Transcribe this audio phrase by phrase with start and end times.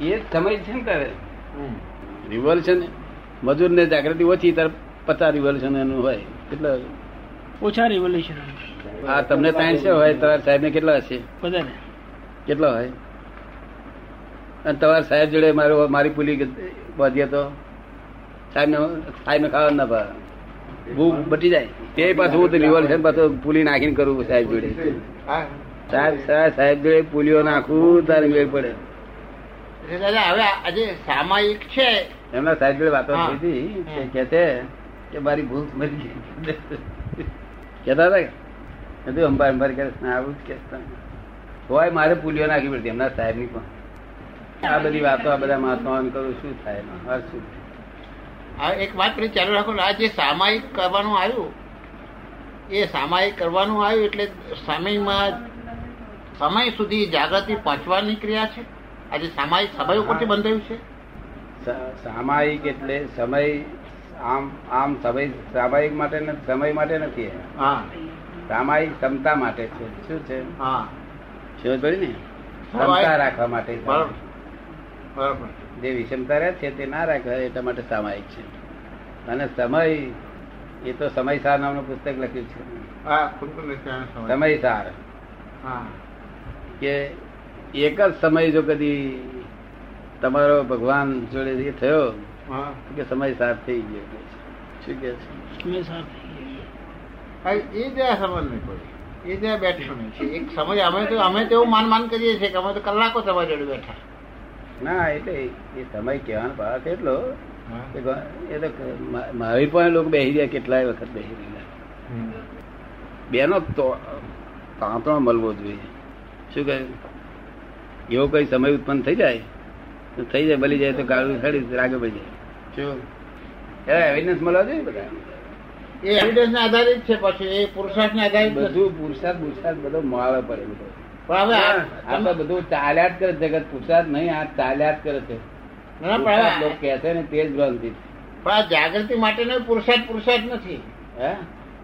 [0.00, 1.10] એ જ સમય છે ને તારે.
[2.30, 2.82] રિવોલ્યુશન
[3.42, 4.70] મજૂર ને જાગૃતિ ઓછી તાર
[5.06, 6.18] પચાસ રિવોલ્યુશન એનું હોય.
[6.50, 6.76] કેટલા?
[7.62, 8.34] ઓછા રિવોલ્યુશન
[9.06, 11.18] હા તમને છે હોય તમારા સાહેબ ને કેટલા હશે?
[11.42, 11.72] બધાને.
[12.46, 12.90] કેટલા હોય?
[14.64, 16.48] અને તમારા સાહેબ જોડે મારો મારી પુલી
[16.98, 17.42] બાંધીએ તો?
[18.54, 18.76] સાહેબ ને
[19.24, 20.12] સાહેબ ને ખાવા ના ભાવે.
[20.96, 21.68] ભૂખ બટી જાય.
[21.96, 24.68] તે પાછું હું તો રિવોલ્યુશન પાછું પુલી નાખીને કરું સાહેબ જોડે.
[25.90, 28.72] સાહેબ સાહેબ સાહેબ જોડે પુલીઓ નાખું તારે મેળ પડે.
[29.84, 32.06] એટલે દાદા હવે આજે સામાયિક છે.
[32.36, 33.16] એમના સાહેબ વાતો.
[33.16, 34.02] થઈ હતી કે.
[34.04, 34.60] કે છે
[35.12, 36.54] કે મારી ભૂખ મરી ગઈ.
[37.84, 39.70] કેતા હતા કે તું અંબાર અંબાર
[40.02, 40.76] ના, આવું જ કહેતા
[41.70, 43.60] હોય મારે પુલિયો નાખી પડતી એમના સાહેબની પણ.
[44.68, 47.20] આ બધી વાતો આ બધા મહાત્માઓને કરું શું થાય એમાં?
[47.20, 47.42] શું?
[48.78, 51.52] એક વાત કરી ચાલુ રાખો આ જે સામાયિક કરવાનું આવ્યું
[52.70, 54.26] એ સામાયિક કરવાનું આવ્યું એટલે
[54.66, 55.30] સમયમાં
[56.38, 58.75] સમય સુધી જાગૃતિ પહોંચવાની ક્રિયા છે?
[59.12, 60.76] આજે સામાયિક સમય ઉપરથી બંધાયું છે?
[62.04, 63.60] સામાયિક એટલે સમય
[64.22, 67.30] આમ આમ સમય સામાયિક માટે સમય માટે નથી.
[68.48, 70.08] સામાયિક ક્ષમતા માટે છે.
[70.08, 70.58] શું છે?
[71.62, 72.06] સમજ પડી ને?
[72.06, 73.78] ક્ષમતા રાખવા માટે
[75.80, 78.66] જે વિષમતા રહે છે તે ના રાખે એટલા માટે સામાયિક છે.
[79.28, 79.86] અને સમય
[80.84, 82.86] એ તો સમયસાર નામનું પુસ્તક લખ્યું છે.
[84.28, 84.86] સમયસાર.
[85.66, 85.86] હા.
[86.80, 87.25] કે
[87.78, 89.00] એક જ સમય જો કદી
[90.20, 92.04] તમારો ભગવાન જોડે એ થયો
[92.48, 92.70] હા.
[92.96, 94.20] કે સમયસાર થઈ ગયો.
[94.82, 95.08] શું કે
[95.58, 96.04] થઈ ગયું.
[97.44, 98.92] હા, એ જ સમજ નહીં પડી.
[99.26, 102.38] એ જ આ બેઠું નહીં એક સમજ અમે તો અમે તો એવું માન માન કરીએ
[102.38, 103.98] છીએ કે અમે તો કલાકો તમારી જોડે બેઠા.
[104.82, 105.34] ના એટલે
[105.76, 107.14] એ સમય કહેવાનો ભાવ એટલો
[107.70, 107.84] હા.
[108.50, 108.70] એ તો
[109.34, 112.44] મારી પણ લોકો બેસી ગયા કેટલાય વખત બેસી રહ્યા
[113.30, 113.86] બેનો તો
[114.80, 115.86] તાંતણો મળવો જોઈએ.
[116.52, 116.76] શું કહે?
[118.10, 119.38] એવો કઈ સમય ઉત્પન્ન થઈ જાય
[120.16, 122.30] તો થઈ જાય બલી જાય તો ગાળું સડી રાગે પડી જાય.
[122.76, 123.00] શું
[123.92, 125.00] એવિડન્સ મળવા જોઈએ બધા
[126.04, 130.42] એ એવિડન્સ ના આધારિત છે પછી એ પુરુષાર્થ ને આધારિત બધું પુરુષાર્થ પુરુષાર્થ બધો માળે
[130.46, 130.62] પડે
[131.26, 134.96] પણ હવે આ- આ બધું ચાલ્યા જ કરે છે જગત પુરુષાર્થ નહીં આ ચાલ્યા જ
[135.04, 135.34] કરે છે.
[136.02, 137.90] ના, પણ લોકો કહે છે ને તે જ ભ્રાંતિ
[138.42, 140.80] પણ આ જાગૃતિ માટેનો પુરુષાર્થ પુરુષાર્થ નથી.
[141.18, 141.30] હે?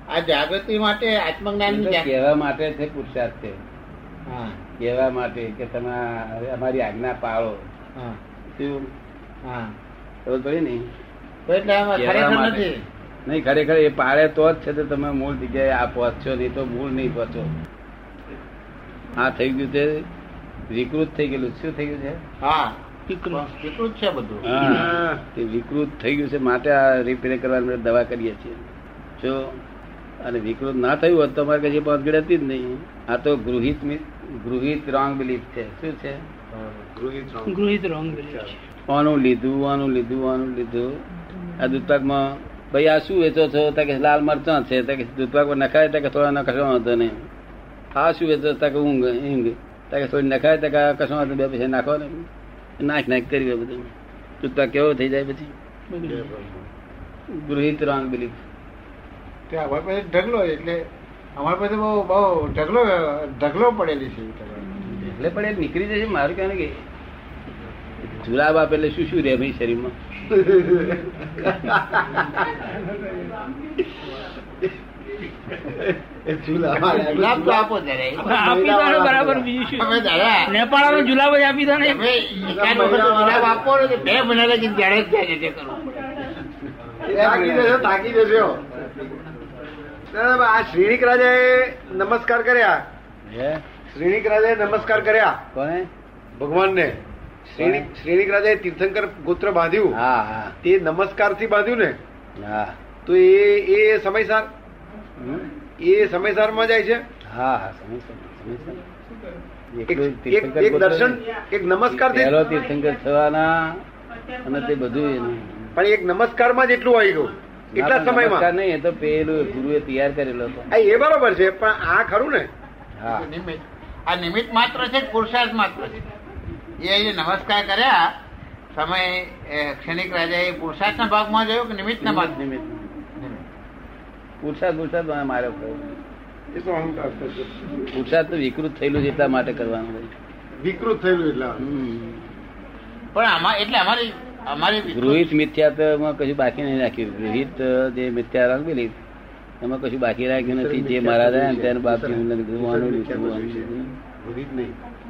[0.09, 3.53] આ જાગૃતિ માટે આત્મજ્ઞાન કહેવા માટે છે પુરુષાર્થ છે.
[4.79, 5.93] કહેવા માટે કે તમે
[6.55, 7.53] અમારી આજ્ઞા પાળો.
[7.97, 8.15] હા.
[8.59, 8.87] શું?
[10.25, 10.77] ખબર ને?
[11.47, 12.79] ખરેખર
[13.29, 16.65] નહીં ખરેખર એ પાળે તો જ છે તો તમે મૂળ જગ્યાએ આ પહોંચશો નહીં તો
[16.65, 17.43] મૂળ નહીં પહોંચો.
[19.19, 20.05] આ થઈ ગયું છે?
[20.71, 21.51] વિકૃત થઈ ગયેલું.
[21.51, 22.15] શું થઈ ગયું છે?
[22.41, 22.73] હા
[23.09, 23.35] વિકૃત.
[23.65, 24.41] વિકૃત છે બધું.
[24.47, 26.39] હા તે વિકૃત થઈ ગયું છે.
[26.39, 28.55] માટે આ રિપેર કરવાની દવા કરીએ છીએ.
[29.23, 29.53] જો
[30.27, 32.79] અને વિકૃત ના થયું હોત તો અમારે કઈ પહોંચગડ હતી જ નહીં.
[33.09, 33.81] આ તો ગૃહિત
[34.45, 35.65] ગૃહિત રોંગ બિલીફ છે.
[35.81, 36.13] શું છે?
[37.57, 40.93] ગૃહિત રોંગ બિલીફ આનું લીધું આનું લીધું આનું લીધું?
[41.61, 42.37] આ દૂધપાકમાં
[42.73, 43.71] ભાઈ આ શું વેચો છો?
[43.71, 44.83] તા કે લાલ મરચાં છે.
[44.83, 47.17] તા કે દૂધપાકમાં નખાય તા કે થોડા નખાવા વાંધો નહીં.
[47.97, 49.51] આ શું વેચો તા કે ઊંઘ ઊંઘ.
[49.91, 52.07] તા કે થોડી નખાય તા કે કશો હતો બે પૈસા નાખો ને.
[52.81, 53.83] નાખ નાખ કરી બધું.
[54.43, 55.51] દૂધપાક કેવો થઈ જાય પછી.
[57.49, 58.37] ગૃહિત રોંગ બિલીફ
[59.53, 60.75] ત્યાં અમારી પાસે ઢગલો એટલે
[61.37, 62.21] અમારી પાસે બહુ બહુ
[62.51, 62.83] ઢગલો
[63.37, 64.23] ઢગલો પડેલી છે
[65.09, 66.69] એટલે પણ એ નીકળી જશે મારું કહેવાનું કે
[68.25, 69.95] જુલાબ આપે એટલે શું શું રહે ભાઈ શરીરમાં?
[80.93, 81.89] તો જુલાબ જ આપી દો ને.
[83.45, 86.03] આપો ને બે મહિના લગી જડે જ થાય છે તે કરવું પડે.
[87.17, 88.47] તાકી જશો તાકી જશો
[90.15, 92.87] દાદા, આ શ્રીનિક રાજાએ નમસ્કાર કર્યા.
[93.33, 93.57] હે?
[93.95, 95.43] શ્રીનિક રાજાએ નમસ્કાર કર્યા.
[95.55, 95.87] કોને?
[96.41, 96.97] ભગવાનને.
[97.57, 99.95] શ્રીનિક શ્રીનિક રાજાએ તીર્થંકર ગોત્ર બાંધ્યું.
[99.95, 100.51] હા હા.
[100.63, 101.95] તે નમસ્કારથી બાંધ્યું ને
[102.47, 102.75] હા.
[103.07, 104.43] તો એ એ સમયસાર
[105.81, 106.95] એ સમયસારમાં જાય છે?
[107.35, 108.15] હા હા સમયસર
[110.61, 111.17] એક દર્શન
[111.53, 113.69] એક નમસ્કાર તીર્થંકર થવાના
[114.47, 117.52] અને તે બધું પણ એક નમસ્કારમાં જ એટલું આવી ગયું.
[117.77, 118.55] એટલા સમયમાં?
[118.55, 122.49] નહીં એ તો પેલું ગુરુએ તૈયાર કરેલો એ બરોબર છે પણ આ ખરું ને?
[123.01, 123.23] હા.
[124.07, 126.23] આ નિમિત્ત માત્ર છે કે પુરુષાર્થ માત્ર છે?
[126.89, 128.13] એ નમસ્કાર કર્યા
[128.75, 129.25] સમય
[129.75, 132.63] ક્ષણિક રાજા એ પુરુષાર્થના ભાગમાં જોયું કે નિમિત્તના ભાગ નિમિત્ત.
[134.43, 135.79] પુરુષાર્થ પુરુષાર્થ માર્યો
[136.57, 137.43] એ તો અહંકાર છે.
[137.95, 140.09] પુરુષાર્થ તો વિકૃત થયેલું છે એટલા માટે કરવાનું
[140.63, 141.47] વિકૃત થયેલું એટલે.
[141.47, 142.13] હમ.
[143.13, 144.13] પણ આમાં એટલે અમારી
[144.95, 147.17] ગૃહિત મિથ્યાત્વમાં કશું બાકી નહીં રાખ્યું.
[147.17, 147.63] ગૃહિત
[147.95, 148.91] જે મિથ્યા રાખેલી
[149.63, 150.81] એમાં કશું બાકી રાખ્યું નથી.
[150.81, 152.43] જે મારા આવ્યા ત્યારે બાપજી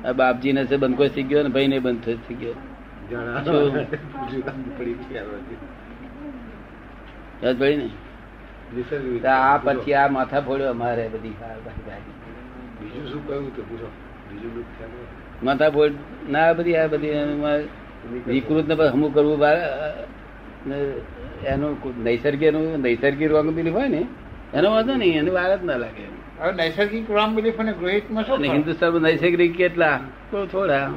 [0.04, 2.54] આ બાપજી ને બંધ થઈ ગયો ને ભાઈ ને બંધ થઈ ગયો.
[4.78, 4.94] પડી
[7.58, 7.76] પછી.
[7.76, 9.28] ને?
[9.28, 11.28] આ પછી આ માથા ફોડ્યો અમારે બધી.
[11.28, 13.52] બીજું શું કહ્યું?
[15.42, 15.92] માથા ફોડ
[16.30, 17.08] ના બધી આ બધી
[18.26, 19.56] વિકૃત ને હમું કરવું બાર
[21.46, 21.72] એનું
[22.04, 24.02] નૈસર્ગિક નૈસર્ગિક રોંગ બિલીફ હોય ને
[24.54, 26.04] એનો વાંધો નહીં એની વાર જ ના લાગે.
[26.40, 29.96] હવે નૈસર્ગિક રોંગ બિલીફ અને ગૃહિતમાં શું હિન્દુસ્તાન નૈસર્ગિક કેટલા
[30.30, 30.90] તો થોડા.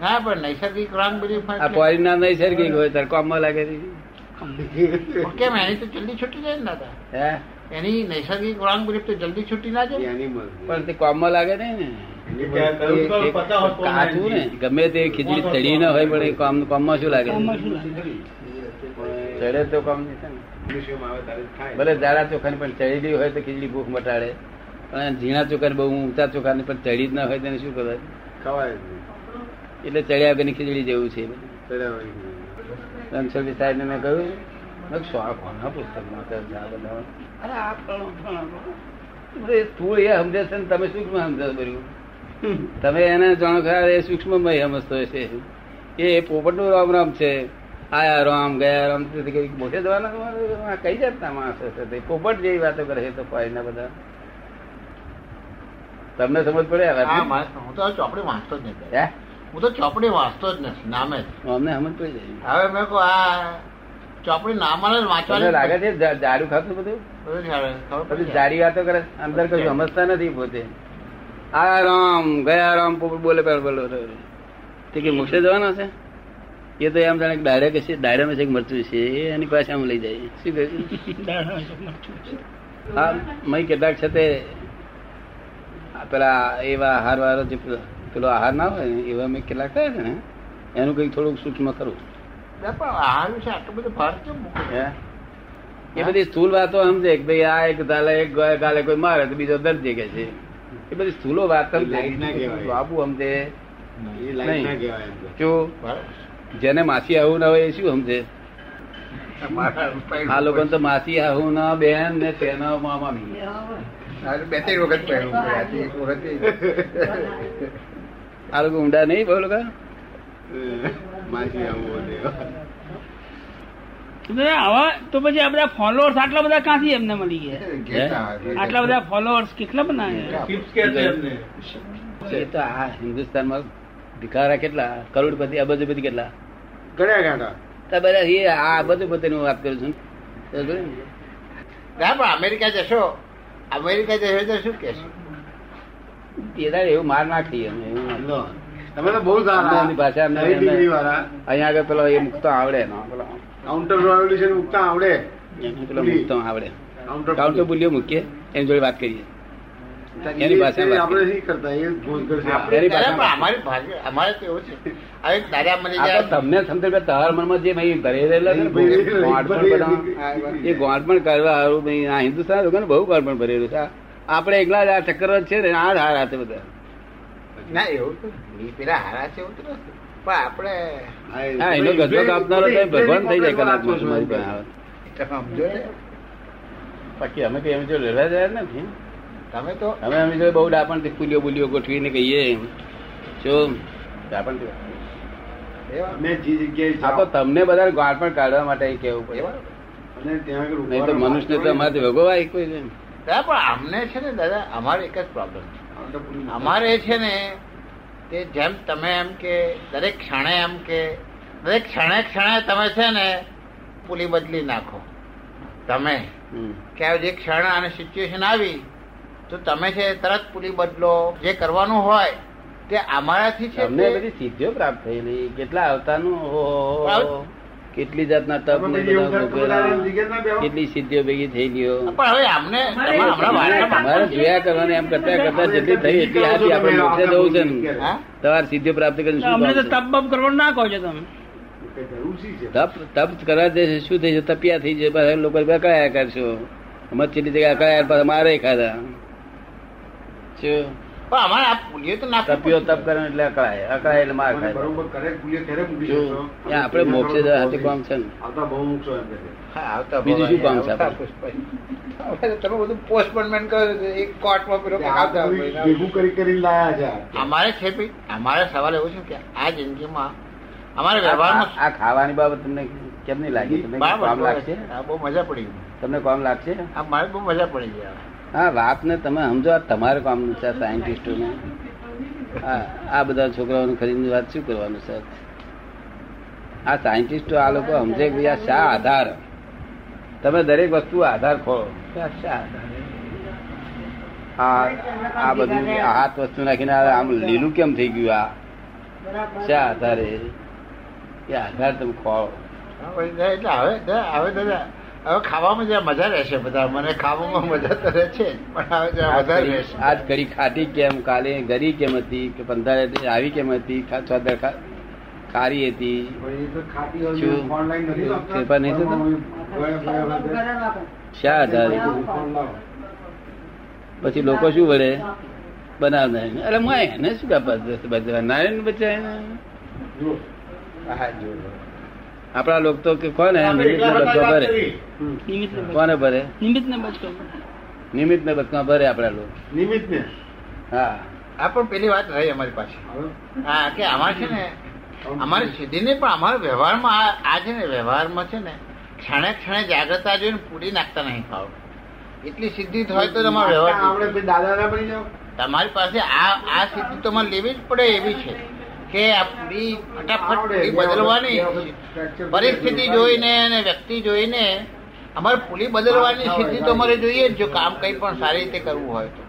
[0.00, 3.76] હા પણ નૈસર્ગિક રોંગ બિલીફ આ પોરી ના નૈસર્ગિક હોય ત્યારે કામમાં લાગે છે.
[5.38, 6.92] કેમ એની તો જલ્દી છૂટી જાય ને દાદા?
[7.12, 7.30] હે?
[7.72, 10.04] એની નૈસર્ગિક રોંગ બિલીફ તો જલ્દી છૂટી ના જાય?
[10.04, 10.28] એની
[10.66, 11.88] પણ તે કોમમાં લાગે નહીં ને.
[13.84, 17.30] કાચું ને ગમે તે ખીચડી ચડી ના હોય પણ એ કામ કામમાં શું લાગે?
[17.30, 18.12] કામમાં શું લાગે?
[19.40, 20.06] ચડે તો કામ.
[21.78, 24.30] ભલે જાડા ચોખાની પણ ચડેલી હોય તો ખીચડી ભૂખ મટાડે.
[24.90, 27.98] પણ ઝીણા ચોખાની બહુ ઊંચા ચોખાની પણ ચડી જ ના હોય તેને શું કહેવાય?
[28.44, 28.72] ખવાય
[29.84, 31.24] એટલે ચડ્યા વગરની ખીચડી જેવું છે.
[33.12, 34.28] રણછોડી સાહેબ મેં કહ્યું
[34.90, 36.24] મેં આ કોના પુસ્તકમાં
[39.64, 42.05] સ્થૂળ એ સમજે છે ને તમે શું સમજો છો બધું?
[42.82, 45.28] તમે એને જાણો ખરા એ સૂક્ષ્મમય સમજતો છે.
[46.02, 47.48] એ પોપટનું રામ રામ છે.
[47.92, 49.02] આયા રામ ગયા રામ
[49.58, 53.88] મોટે જવાના કઈ જાતના માણસો છે પોપટ જેવી વાતો કરે છે તો ફોરીના બધા.
[56.16, 57.44] તમને સમજ પડે હા
[57.76, 59.04] તો ચોપડી વાંચતો જ નથી હે?
[59.54, 62.22] હું તો ચોપડી વાંચતો જ નથી નામે અમને સમજ પડી જાય.
[62.44, 63.52] હવે મેં કહું આ
[64.24, 66.98] ચોપડી નામાને જ વાંચવાની લાગે છે જા- ખાતું બધું?
[68.08, 68.32] બધું.
[68.32, 68.58] જાડી.
[68.60, 70.85] વાતો કરે અંદર કશું સમજતા નથી પોતે.
[71.54, 75.00] આ રામ ગયા રામ બોલે પેલો બોલો તે.
[75.00, 76.06] કે મોક્ષે જવાનો છે?
[76.80, 79.98] એ તો એમ જાણે ડાયરે કે છે ડાયરામાં છે મરચું છે એની પાસે આમ લઈ
[79.98, 80.18] જાય.
[80.18, 80.76] શું છે,
[82.94, 83.14] હા
[83.46, 84.44] મય કેટલાક છે તે
[86.10, 90.02] પેલા એવા આહાર વાળો જે પેલો- આહાર ના હોય ને એવા મેં કેટલાક થાય છે
[90.02, 90.16] ને
[90.76, 91.96] એનું કંઈક થોડુંક સૂક્ષ્મ ખરું?
[95.96, 99.34] એ બધી સ્થૂલ વાતો સમજે કે ભાઈ આ એક ગાલે એક ગાલે કોઈ મારે તો
[99.34, 100.45] બીજો દર્દી કે છે.
[100.90, 101.72] એ બધી સ્થૂલો વાત.
[102.66, 103.32] બાબુ સમજે.
[105.38, 105.50] જો
[106.60, 108.18] જેને માસી આવું ના હોય એ શું સમજે?
[110.28, 113.12] આ લોકો તો માસી આવું ના બેન ને તેના મામા
[114.26, 115.10] આ બે ત્રણ વખત.
[118.52, 119.60] આ લોકો ઊંડા નહીં બહુ લોકો?
[121.30, 122.04] માસી આવું
[124.30, 128.38] આવા તો પછી આ બધા ફોલોઅર્સ આટલા બધા ક્યાંથી એમને મળી ગયા?
[128.58, 130.46] આટલા બધા ફોલોઅર્સ કેટલા બનાવ્યા?
[132.32, 133.60] એ તો આ હિન્દુસ્તાનમાં
[134.20, 134.96] ભિખારા કેટલા?
[135.12, 136.30] કરોડપતિ અબજપતિ કેટલા?
[136.98, 137.52] ગળ્યા ગાંઠા.
[137.90, 139.94] તો બધા એ આ અબજપતિ નું વાત કરું છું.
[140.52, 140.74] ને?
[142.00, 143.18] ના પણ અમેરિકા જશો.
[143.72, 145.08] અમેરિકા જશો તો શું કહેશો?
[146.58, 148.66] એ એવું માર નાખી અમે એવું.
[148.96, 149.82] તમે તો બહુ સારા.
[149.82, 150.24] ભાષા
[151.48, 153.24] અહીંયા આગળ પેલો એ મુકતો આવડે એનો પેલો.
[153.66, 155.12] કાઉન્ટર રેવોલ્યુશન ઉગતા આવડે.
[156.48, 156.68] આવડે.
[157.06, 158.20] કાઉન્ટર બોલ્યો મૂકીએ
[158.54, 159.24] એની જોડે વાત કરીએ.
[160.44, 161.40] એની ભાષામાં આપણે કરીએ.
[161.40, 161.70] કરતા?
[161.70, 162.76] એ ભોજગર છે આપણે.
[162.76, 164.90] એની ત્યારે અમારી ભાષા અમારે તો એવું છે.
[165.24, 167.00] હવે દાદા મળી આ તો જાય તમને સમજે કે
[167.32, 168.70] મનમાં જે ભાઈ રહેલા છે ને
[170.70, 170.72] એ
[171.20, 173.84] કરવા હારું ભાઈ આ હિન્દુસ્તાન લોકોને બહુ ગોંડપણ ભરેલું છે.
[174.28, 176.64] આપણે એકલા જ આ ચક્કર છે ને આ જ હારા છે બધા.
[177.72, 178.14] ના એવું
[178.76, 180.05] પેલા હારા છે એવું તો નથી.
[180.26, 180.74] પણ આપણે
[181.60, 184.62] હા એનો ગજો કાપનારો તો ભગવાન થઈ જાય કલાકમાં તમારી પાસે.
[185.18, 185.82] સમજો ને
[187.20, 188.86] બાકી અમે કઈ એમ જો રહેવા જાય નથી.
[189.52, 192.42] તમે તો અમે અમે જો બહુ ડાપણથી પુલિયો બુલિયો ગોઠવીને કહીએ.
[193.44, 193.54] જો
[194.28, 194.74] ડાપણથી.
[195.88, 199.42] જે જગ્યાએ આ તો તમને બધા ગાળપણ કાઢવા માટે કેવું પડે.
[200.18, 202.88] અને ત્યાં નહીં તો મનુષ્ય તો અમારે ભગવાય કોઈ નહીં.
[203.26, 205.80] પણ અમને છે ને દાદા અમારે એક જ પ્રોબ્લેમ છે.
[206.58, 207.32] અમારે છે ને
[208.30, 209.54] તે જેમ તમે એમ કે
[209.92, 211.00] દરેક ક્ષણે એમ કે
[211.64, 213.28] દરેક ક્ષણે ક્ષણે તમે છે ને
[214.06, 215.00] પુલી બદલી નાખો
[215.86, 216.16] તમે.
[216.96, 218.78] કે જે ક્ષણ અને સિચ્યુએશન આવી
[219.50, 222.34] તો તમે છે તરત પુલી બદલો જે કરવાનું હોય
[222.88, 226.38] તે અમારાથી છે અમને બધી સિદ્ધિઓ પ્રાપ્ત થયેલી કેટલા આવતાનું?
[227.96, 229.48] કેટલી જાતના તપ ને બધા બેહો.
[230.62, 232.42] કેટલી સિદ્ધિઓ ભેગી થઈ ગયો તમારે
[234.26, 237.92] જોયા કરવાની એમ કરતા કરતા જેટલી થઈ એટલી હાથી આપણે મોક્ષે જવું છે ને.
[238.42, 241.22] તમારે સિદ્ધિઓ પ્રાપ્ત કરીને શું અમને તો તપ બપ કરવાનું ના કહો છો તમે.
[242.74, 246.58] તપ તપ કરવા દે છે શું થઈ છે તપિયા થઈ છે પાછા લોકો કયા કરશો?
[247.12, 248.96] અમારે કેટલી જગ્યા કયા પાછા મારે ખાધા.
[250.60, 250.84] શું?
[251.30, 253.84] પણ અમારે આ પુલિયો તો નાખવું તપિયો તપ કરે એટલે અકળાય.
[253.96, 254.74] અકળાય એટલે માર ખાય.
[254.74, 256.20] બરોબર correct પુલિયો ત્યારે જો,
[256.64, 258.26] ત્યાં આપણે મોક્ષે જવા હાથે કામ છે ને.
[258.42, 259.36] આવતા બહુ મૂકશો એમ કે
[259.74, 262.54] હા, આવતા બીજું શું કામ છે આપણે?
[262.62, 263.80] તમે બધું પોસ્ટમેન કરો
[264.22, 265.44] એક કોર્ટમાં પેલો આ આવતા
[265.84, 270.30] ભેગું કરી કરી લાયા છે અમારે છે ભાઈ અમારે સવાલ એવો છે કે આ જિંદગીમાં
[270.96, 272.82] અમારે વ્યવહારમાં આ ખાવાની બાબત તમને
[273.26, 273.82] કેમ નહીં લાગી?
[273.82, 274.74] તમને કામ લાગશે?
[274.94, 275.68] આ બહુ મજા પડી.
[276.00, 276.72] તમને કામ લાગશે?
[276.96, 278.14] આ મારે બહુ મજા પડી ગઈ.
[278.54, 281.48] હા, વાતને તમે સમજો તમારે કામનું છે સાયન્ટિસ્ટોને
[283.10, 285.16] આ બધા છોકરાઓને ખરીદની વાત શું કરવાનું છે
[286.86, 289.28] આ સાયન્ટિસ્ટો આ લોકો સમજે કે આ શા આધાર?
[290.42, 292.86] તમે દરેક વસ્તુ આધાર ખોળો શા આધાર?
[295.36, 298.48] આ બધું હાથ વસ્તુ નાખીને આમ લીલું કેમ થઈ ગયું આ?
[299.66, 301.54] શા આધારે એ?
[301.56, 302.48] આધાર તમે ખોળો
[303.16, 303.24] હવે
[304.32, 304.84] હવે દાદા
[305.26, 306.86] હવે ખાવામાં જરા મજા રહેશે બધા.
[306.86, 309.98] મને ખાવામાં મજા તો રહે છે પણ હવે જરા આજ વધારે ઘડી- રહેશે.
[309.98, 311.20] આજ ઘડી ખાટી કેમ?
[311.20, 312.54] કાલે ગરી કેમ હતી?
[312.56, 314.02] કે પંદર આવી કેમ હતી?
[314.28, 314.56] ચોદર
[315.52, 316.40] કારી હતી?
[318.52, 319.42] ફેરફાર નહીં થતો?
[321.42, 322.00] શા આધારે?
[324.22, 325.20] પછી લોકો શું વળે
[326.00, 329.16] બનાવનાર અરે હું એને શું કાપા નારાયણ બચાય
[331.08, 331.85] હા, જો.
[332.56, 333.60] આપણા લોકો તો કે કોને?
[333.70, 334.68] નિમિત્ત ને બચકા ભરે.
[335.92, 336.40] કોને ભરે?
[336.60, 337.28] નિમિત્ત ને બચકો
[338.12, 339.54] નિમિત્ત ને બચકા ભરે આપણા લોકો.
[339.72, 340.20] નિમિત્ત ને
[340.92, 341.14] હા.
[341.58, 342.96] આ પણ પેલી વાત રહી અમારી પાસે
[343.64, 344.64] હા કે અમારે છે ને
[345.40, 348.72] અમારી સિદ્ધિ નહીં પણ અમારા વ્યવહારમાં આ- આ છે ને વ્યવહારમાં છે ને
[349.18, 351.66] ક્ષણે ક્ષણે જાગ્રતા જોઈને પૂરી નાખતા નહીં ખાવ
[352.44, 355.24] એટલી સિદ્ધિ હોય તો તમારો વ્યવહાર આપણે દાદા ના બની જાઓ.
[355.58, 358.52] તમારી પાસે આ આ સિદ્ધિ તમારે લેવી જ પડે એવી છે.
[359.12, 361.60] કે આપણી ફટાફટ બદલવાની
[362.50, 364.86] પરિસ્થિતિ જોઈને અને વ્યક્તિ જોઈને
[365.36, 369.12] અમારે પુલી બદલવાની સ્થિતિ તો અમારે જોઈએ જ જો કામ કઈ પણ સારી રીતે કરવું
[369.12, 369.42] હોય તો.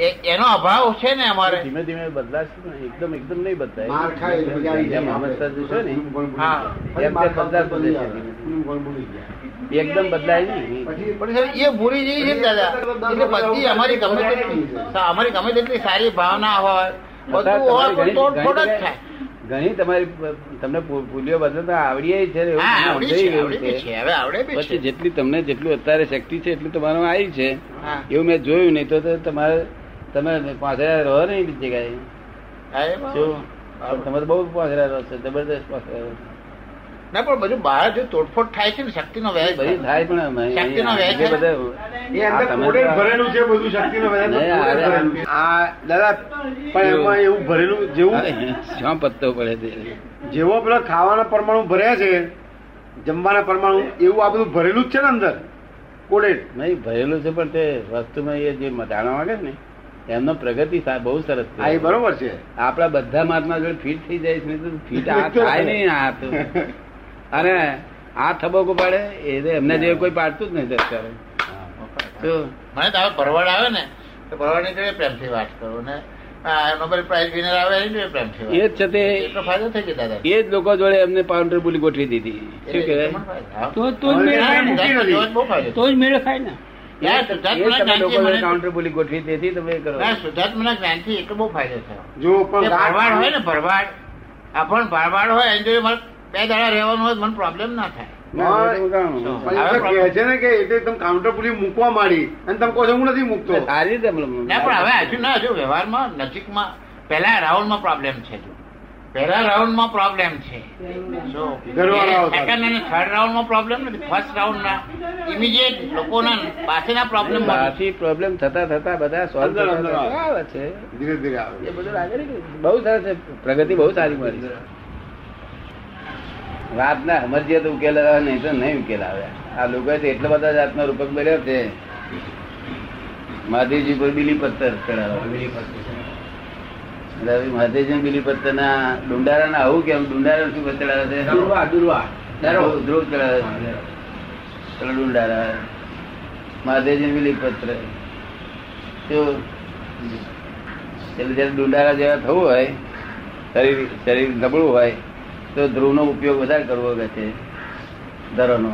[0.00, 1.62] એ- એનો અભાવ છે ને અમારે.
[1.62, 3.88] ધીમે ધીમે બદલાશે ને એકદમ એકદમ નહીં બદલાય.
[3.88, 4.20] પછી.
[9.78, 10.88] એકદમ બદલાય નહીં.
[11.54, 12.74] એ ભૂલી જઈ છે ને દાદા.
[13.12, 16.92] એટલે બધી અમારી ગમે તેટલી અમારી ગમે તેટલી સારી ભાવના હોય
[17.28, 18.78] બધું
[19.48, 20.06] ઘણી તમારી
[20.60, 26.72] તમને પુલિયો ભૂલીઓ બદલતા આવડીએ છે ગયું પછી જેટલી તમને જેટલું અત્યારે શક્તિ છે એટલું
[26.72, 27.58] તમારું આવી છે.
[28.10, 29.66] એવું મેં જોયું નહીં તો તો તમારે
[30.14, 31.46] તમે પાછળ રહો નહીં
[32.72, 33.12] બરાબર.
[33.12, 33.34] શું?
[34.04, 36.31] તમે તો બહુ પાછળ રહો છો જબરદસ્ત પાછળ રહો છો.
[37.12, 39.76] ના પણ બધું બહાર જો તોડફોડ થાય છે ને શક્તિનો વ્યય બધી.
[39.78, 41.26] થાય પણ શક્તિનો વ્યય છે.
[41.32, 41.54] બધા
[42.12, 42.46] એ અંદર
[42.82, 44.08] આ ભરેલું છે બધું શક્તિનો
[45.88, 46.12] દાદા
[46.72, 48.20] પણ એમાં એવું ભરેલું જેવું
[48.70, 49.96] શ્યાં પત્તો પડે છે
[50.32, 52.10] જેવો પેલો ખાવાના પરમાણુ ભર્યા છે
[53.06, 55.34] જમવાના પરમાણુ એવું આ બધું ભરેલું જ છે ને અંદર
[56.08, 59.52] કોડે નહીં ભરેલું છે પણ તે વસ્તુમાં એ જે મધાણા માંગે ને
[60.08, 61.60] એમનો પ્રગતિ થાય બહુ સરસ છે.
[61.64, 62.30] એ બરોબર છે.
[62.58, 64.54] આપણા બધા મહાત્મા જોડે ફિટ થઈ જાય છે
[64.88, 65.62] ફિટ આ થાય.
[65.62, 66.26] નહીં આ તો.
[67.32, 67.54] અને
[68.16, 71.10] આ થબકો પાડે એ એમને જે કોઈ પાડતું જ નહીં અત્યારે.
[72.76, 73.84] મને તો ભરવાડ પરવડ આવે ને
[74.30, 75.96] તો પરવડની જોડે પ્રેમથી વાત કરો ને
[76.80, 79.02] નોબેલ પ્રાઇઝ વિનર આવે એની જોડે પ્રેમથી એ વાત જ છે તે.
[79.24, 80.20] એટલો ફાયદો થઈ ગયો દાદા.
[80.24, 82.40] એ જ લોકો જોડે એમને પાઉન્ડર બોલી ગોઠવી દીધી.
[82.72, 83.10] શું કહેવાય?
[83.74, 86.54] તો તો જ મેળ તો જ મેળ ખાય ને.
[87.02, 87.12] જ
[92.50, 93.86] પણ ભરવાડ હોય ને ભરવાડ.
[94.54, 95.98] આ પણ ભરવાડ હોય એની જોડે મારે
[96.32, 98.10] બે દાડા રહેવાનું હોય મને પ્રોબ્લેમ ના થાય.
[98.34, 99.12] ના, એ તો કામ.
[99.44, 102.72] પણ એ તો કહે છે ને કે એટલે તમે કાઉન્ટર પુલી મૂકવા માંડી અને તમે
[102.72, 103.52] કહો છો હું નથી મૂકતો.
[103.66, 106.70] સારી રીતે પણ હવે હજુ ના હજુ વ્યવહારમાં નજીકમાં
[107.08, 108.52] પહેલા રાઉન્ડમાં પ્રોબ્લેમ છે જો.
[109.14, 110.60] પહેલા રાઉન્ડમાં પ્રોબ્લેમ છે.
[111.32, 111.44] જો
[111.76, 112.38] ઘરવાળાઓ સાથે.
[112.38, 113.98] સેકન્ડ અને થર્ડ રાઉન્ડમાં પ્રોબ્લેમ નથી.
[114.10, 114.78] ફર્સ્ટ રાઉન્ડના
[115.28, 116.36] ઇમિડિયેટ લોકોના
[116.66, 120.44] પાસેના પ્રોબ્લેમ બહારથી પ્રોબ્લેમ થતા થતા બધા સોલ્વ આવે.
[120.44, 120.64] છે.
[120.98, 122.24] ધીરે ધીરે એ આવે બધું લાગે ને
[122.62, 123.42] બહુ સરસ છે.
[123.44, 124.81] પ્રગતિ બહુ સારી મળી છે.
[126.76, 129.24] વાત ના સમજીએ તો ઉકેલ આવે નહીં તો નહીં ઉકેલ આવે.
[129.58, 131.70] આ લોકો એટલા બધા જાતનો રૂપક બન્યો છે.
[133.50, 135.48] મહાદેવજી પર બીલી પત્તર ચડાવે
[137.46, 141.22] મહાદેવજી બીલી પત્તર ના ડુંડારા ના આવું કેમ ડુંડારા શું ચડાવે છે?
[142.86, 143.42] ધ્રુવ ચડાવે
[144.94, 145.54] ડુંડારા.
[146.66, 147.68] મહાદેવજી બીલી પત્ર
[149.08, 149.34] તો
[151.18, 152.66] એટલે જયારે ડુંડારા જેવા થવું હોય
[153.54, 154.94] શરીર શરીર નબળું હોય
[155.54, 157.24] તો ધ્રુવનો ઉપયોગ વધારે કરવો કે છે
[158.36, 158.72] ધરોનો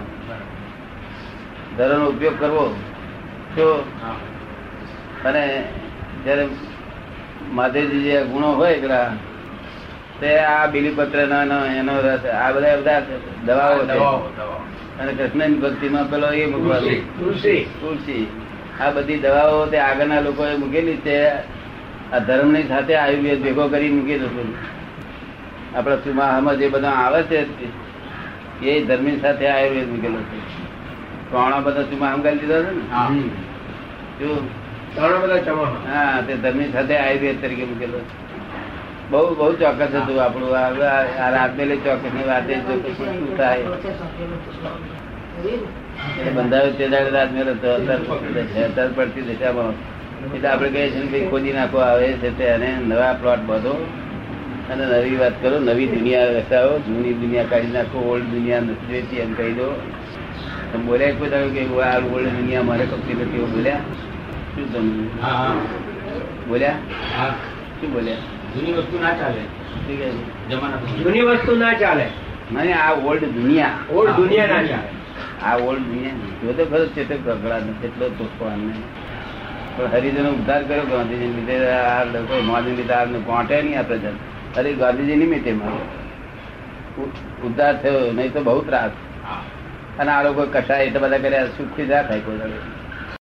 [1.79, 2.65] ધરોનો ઉપયોગ કરવો?
[3.57, 3.85] તો
[5.25, 5.65] અને
[6.25, 6.47] જયારે
[7.53, 9.11] માધેજી જે ગુણો હોય એકલા
[10.21, 13.01] તે આ બીલીપત્ર એનો રસ આ બધા બધા
[13.47, 13.99] દવાઓ છે.
[15.01, 17.67] અને કૃષ્ણ ભક્તિમાં પેલો એ મૂકવાનું તુલસી.
[17.81, 18.27] તુલસી.
[18.81, 21.17] આ બધી દવાઓ તે આગળના લોકોએ મૂકેલી છે
[22.13, 24.78] આ ધર્મની સાથે આયુર્વેદ ભેગો કરી મૂકી હતું.
[25.75, 27.47] આપણા સુમાહામાં જે બધા આવે છે
[28.67, 30.59] એ ધર્મી સાથે આયુર્વેદ મૂકેલો છે.
[31.31, 32.81] પ્રાણા બધા સુમાહામ કરી દીધા છે ને?
[34.19, 34.47] શું?
[35.23, 38.29] બધા ચમણ હા તે ધર્મની સાથે આયુર્વેદ તરીકે મૂકેલો છે.
[39.11, 40.59] બહુ બહુ ચોક્કસ હતું આપણું.
[40.59, 43.63] આ- રાત મેલે ચોક્કસની વાતે શું થાય.
[46.35, 49.99] બંધાયો તે દાડે રાત મેલે તો અત્યારે અત્યારે પડતી દિશામાં.
[50.35, 53.87] એટલે આપણે કહીએ છીએ ખોદી નાખો આવે છે તે અને નવા પ્લોટ બધો
[54.71, 59.17] અને નવી વાત કરો નવી દુનિયા રચાવો જૂની દુનિયા કાઢી નાખો ઓલ્ડ દુનિયા નથી રહેતી
[59.17, 59.69] એમ કહી દો.
[60.73, 63.81] તમે બોલ્યા કોઈ દાડો કે આ ઓલ્ડ દુનિયા મારે કપતી નથી એવું બોલ્યા?
[64.55, 65.07] શું તમે?
[66.49, 66.77] બોલ્યા?
[67.81, 68.23] શું બોલ્યા?
[68.55, 69.43] જૂની વસ્તુ ના ચાલે.
[71.03, 72.07] જૂની વસ્તુ ના ચાલે.
[72.53, 73.75] નહીં આ ઓલ્ડ દુનિયા.
[73.93, 74.89] ઓલ્ડ દુનિયા ના ચાલે.
[75.43, 78.73] આ ઓલ્ડ દુનિયા જો તો ખરો છે તો ગગડા એટલો તોફાન ને
[79.77, 84.17] પણ હરિજનો ઉદ્ધાર કર્યો ગાંધીજી લીધે આ લોકો મોદી લીધે આ ગોંટે નહીં આ પ્રજા
[84.59, 85.53] હરે ગાંધીજી નિમિત્તે
[87.47, 88.91] ઉદ્ધાર થયો નહીં તો બહુ ત્રાસ.
[89.99, 92.39] અને આ લોકો કસાય એટલા બધા કર્યા સુખી જા થાય કોઈ.